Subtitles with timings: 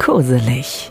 [0.00, 0.90] Koselig.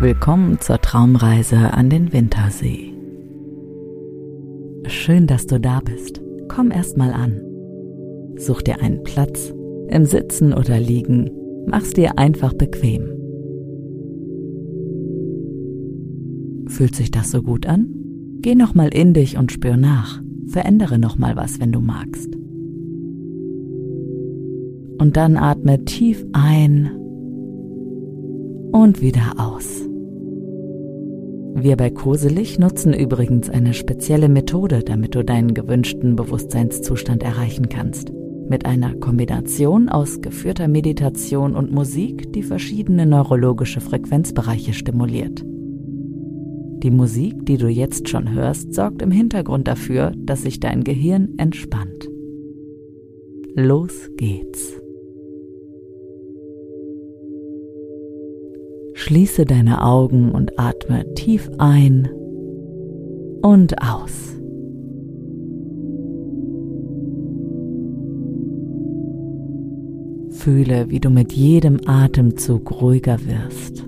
[0.00, 2.92] Willkommen zur Traumreise an den Wintersee.
[4.86, 6.20] Schön, dass du da bist.
[6.48, 7.40] Komm erst mal an.
[8.36, 9.54] Such dir einen Platz,
[9.88, 11.30] im Sitzen oder Liegen.
[11.66, 13.16] Mach's dir einfach bequem.
[16.68, 17.88] Fühlt sich das so gut an?
[18.40, 20.22] Geh noch mal in dich und spür nach.
[20.46, 22.34] Verändere noch mal was, wenn du magst.
[24.98, 26.90] Und dann atme tief ein
[28.72, 29.82] und wieder aus.
[31.54, 38.12] Wir bei Koselig nutzen übrigens eine spezielle Methode, damit du deinen gewünschten Bewusstseinszustand erreichen kannst.
[38.48, 45.44] Mit einer Kombination aus geführter Meditation und Musik, die verschiedene neurologische Frequenzbereiche stimuliert.
[46.82, 51.34] Die Musik, die du jetzt schon hörst, sorgt im Hintergrund dafür, dass sich dein Gehirn
[51.38, 52.08] entspannt.
[53.54, 54.80] Los geht's.
[58.94, 62.08] Schließe deine Augen und atme tief ein
[63.42, 64.35] und aus.
[70.46, 73.84] Fühle, wie du mit jedem Atemzug ruhiger wirst.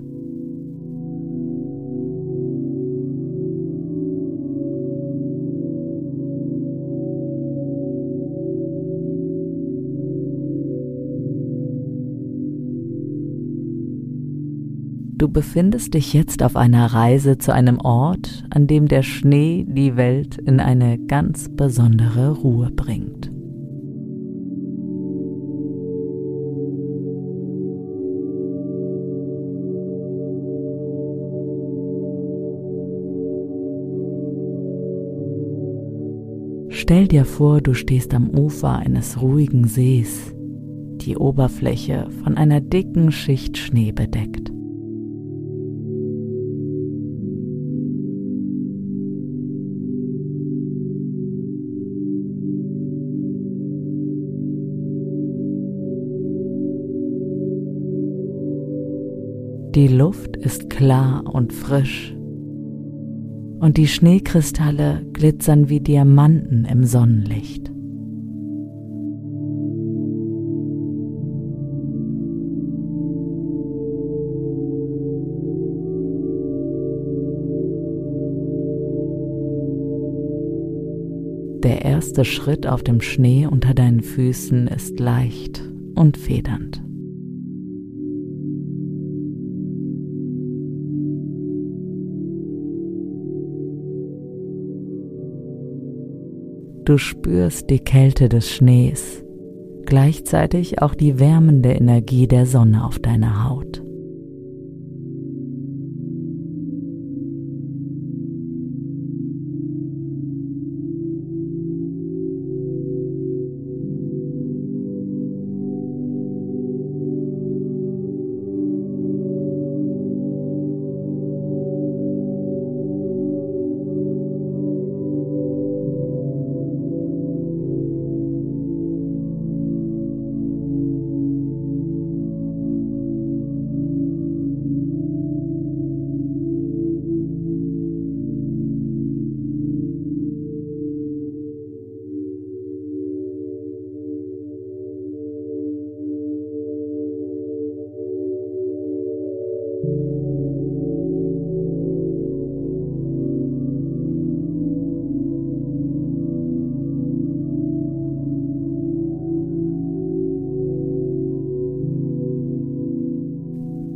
[15.17, 19.95] Du befindest dich jetzt auf einer Reise zu einem Ort, an dem der Schnee die
[19.95, 23.18] Welt in eine ganz besondere Ruhe bringt.
[36.71, 40.33] Stell dir vor, du stehst am Ufer eines ruhigen Sees,
[41.01, 44.51] die Oberfläche von einer dicken Schicht Schnee bedeckt.
[59.75, 62.15] Die Luft ist klar und frisch
[63.59, 67.71] und die Schneekristalle glitzern wie Diamanten im Sonnenlicht.
[81.63, 85.61] Der erste Schritt auf dem Schnee unter deinen Füßen ist leicht
[85.95, 86.81] und federnd.
[96.85, 99.23] Du spürst die Kälte des Schnees,
[99.85, 103.83] gleichzeitig auch die wärmende Energie der Sonne auf deiner Haut.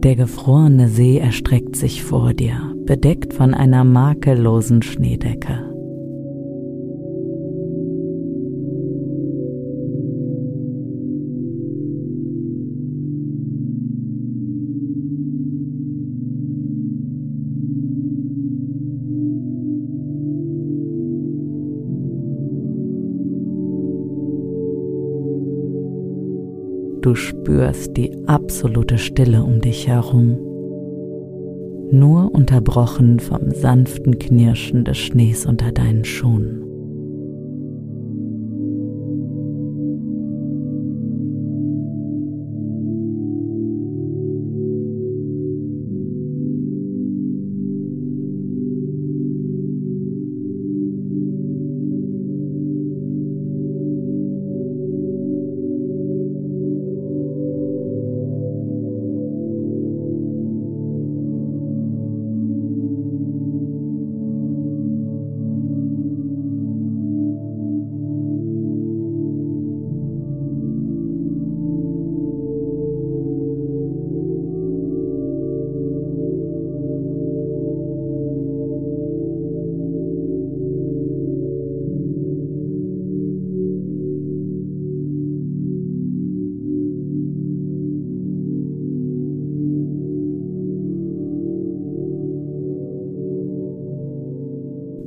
[0.04, 5.73] Der gefrorene See erstreckt sich vor dir, bedeckt von einer makellosen Schneedecke.
[27.04, 30.38] Du spürst die absolute Stille um dich herum,
[31.92, 36.73] nur unterbrochen vom sanften Knirschen des Schnees unter deinen Schuhen.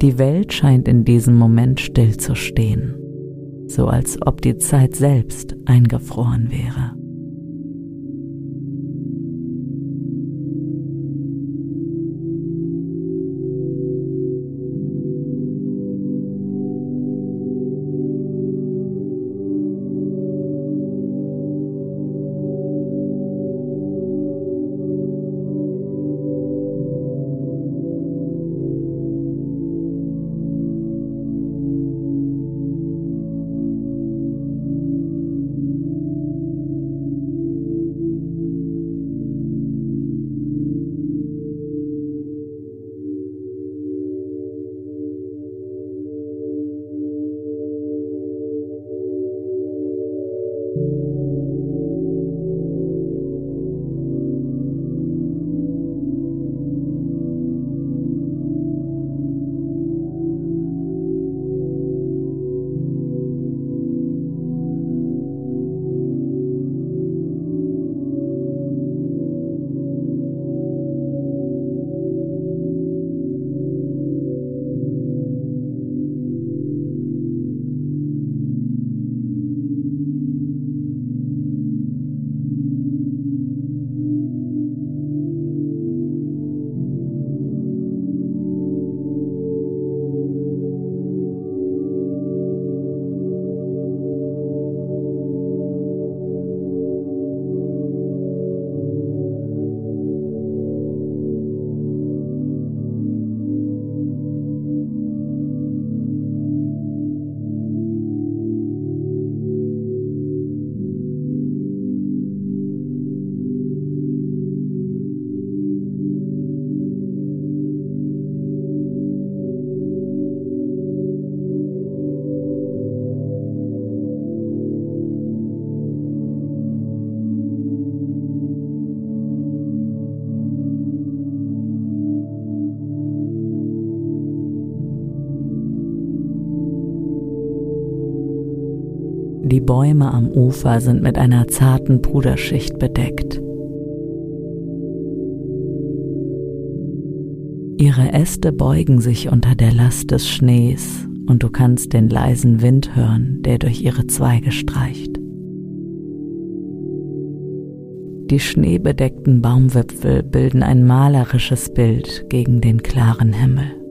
[0.07, 2.95] Die Welt scheint in diesem Moment stillzustehen,
[3.67, 6.96] so als ob die Zeit selbst eingefroren wäre.
[139.47, 143.41] Die Bäume am Ufer sind mit einer zarten Puderschicht bedeckt.
[147.79, 152.97] Ihre Äste beugen sich unter der Last des Schnees und du kannst den leisen Wind
[152.97, 155.17] hören, der durch ihre Zweige streicht.
[158.29, 163.86] Die schneebedeckten Baumwipfel bilden ein malerisches Bild gegen den klaren Himmel.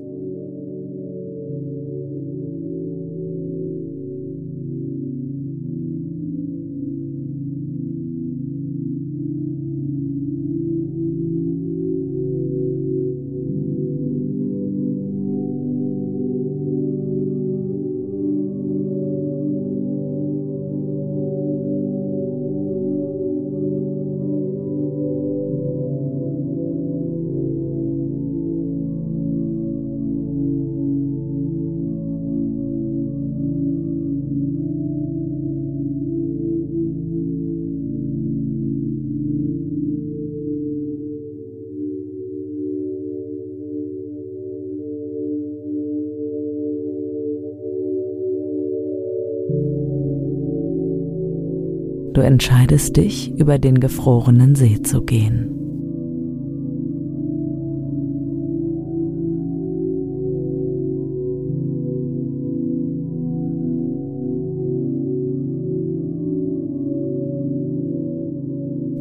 [52.26, 55.52] Entscheidest dich, über den gefrorenen See zu gehen.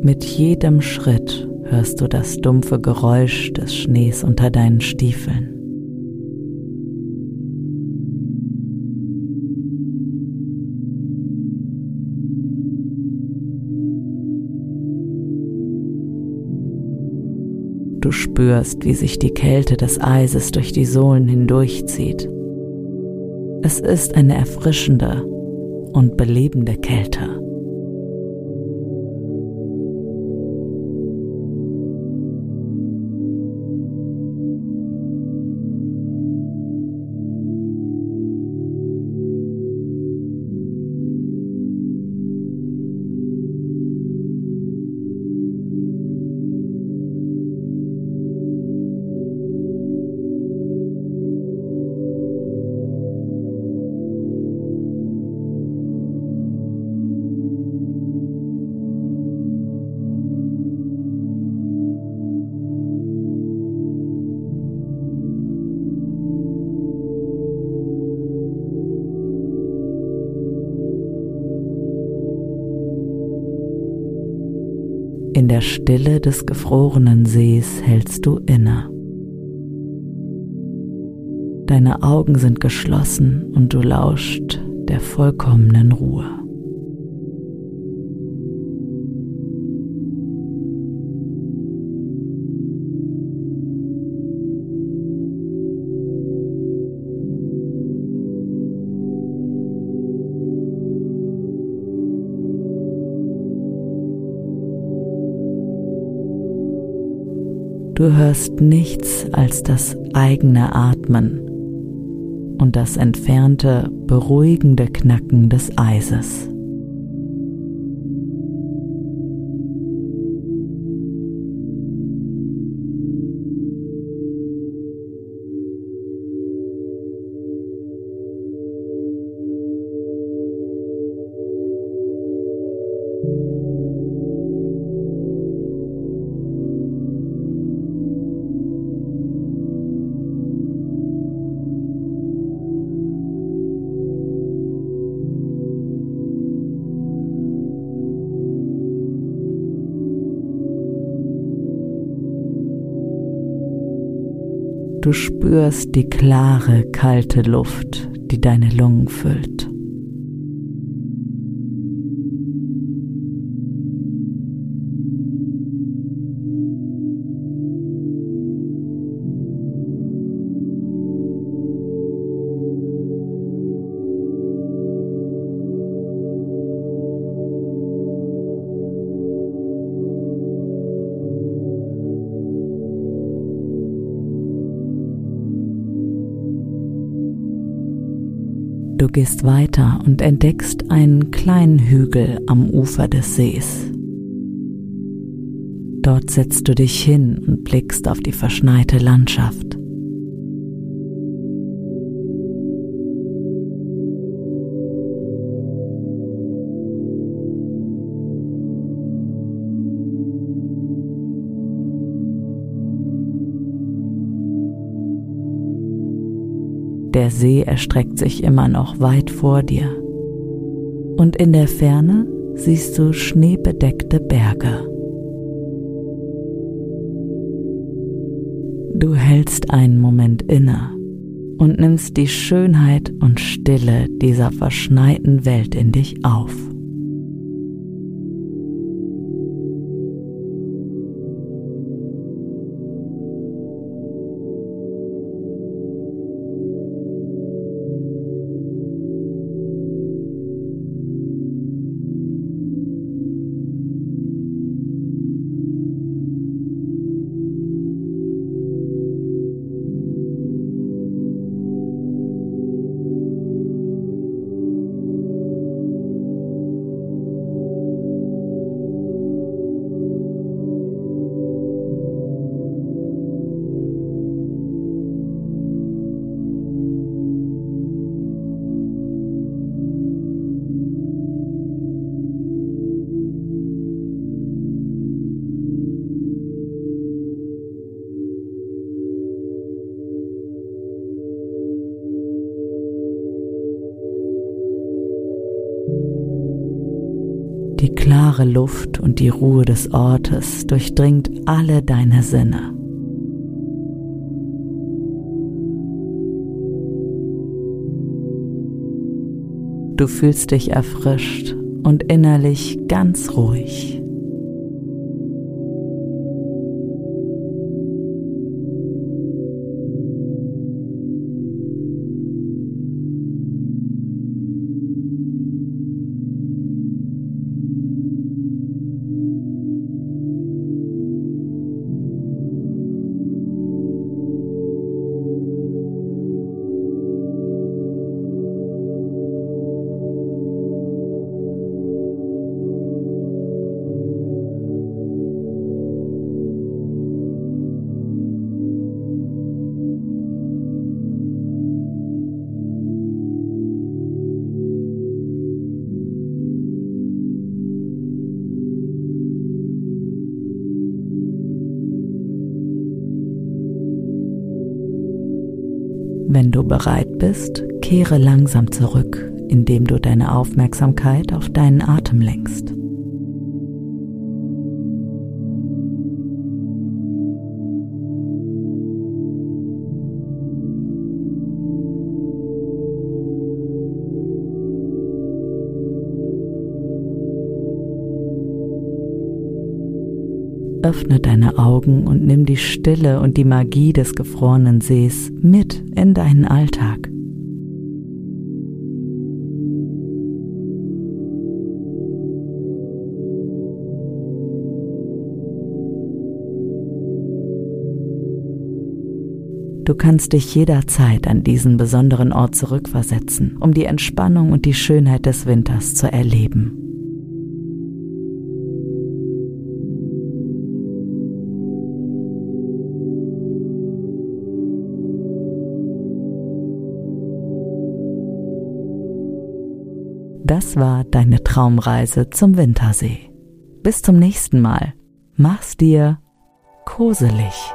[0.02, 5.53] Mit jedem Schritt hörst du das dumpfe Geräusch des Schnees unter deinen Stiefeln.
[18.14, 22.28] Spürst, wie sich die Kälte des Eises durch die Sohlen hindurchzieht.
[23.62, 25.24] Es ist eine erfrischende
[25.92, 27.40] und belebende Kälte.
[75.54, 78.90] Der Stille des gefrorenen Sees hältst du inne.
[81.66, 86.43] Deine Augen sind geschlossen und du lauscht der vollkommenen Ruhe.
[108.04, 111.40] Du hörst nichts als das eigene Atmen
[112.60, 116.50] und das entfernte, beruhigende Knacken des Eises.
[155.04, 159.68] Du spürst die klare, kalte Luft, die deine Lungen füllt.
[188.96, 193.90] Du gehst weiter und entdeckst einen kleinen Hügel am Ufer des Sees.
[196.00, 199.76] Dort setzt du dich hin und blickst auf die verschneite Landschaft.
[217.14, 219.88] Der See erstreckt sich immer noch weit vor dir.
[221.16, 224.90] Und in der Ferne siehst du schneebedeckte Berge.
[228.96, 230.90] Du hältst einen Moment inne
[231.58, 236.73] und nimmst die Schönheit und Stille dieser verschneiten Welt in dich auf.
[298.34, 302.72] Klare Luft und die Ruhe des Ortes durchdringt alle deine Sinne.
[309.96, 314.03] Du fühlst dich erfrischt und innerlich ganz ruhig.
[366.64, 372.83] Bereit bist, kehre langsam zurück, indem du deine Aufmerksamkeit auf deinen Atem lenkst.
[390.84, 396.12] Öffne deine Augen und nimm die Stille und die Magie des gefrorenen Sees mit in
[396.12, 397.10] deinen Alltag.
[409.84, 415.26] Du kannst dich jederzeit an diesen besonderen Ort zurückversetzen, um die Entspannung und die Schönheit
[415.26, 416.93] des Winters zu erleben.
[430.54, 433.28] Das war deine Traumreise zum Wintersee.
[433.82, 434.94] Bis zum nächsten Mal.
[435.34, 436.20] Mach's dir
[436.84, 437.74] koselig.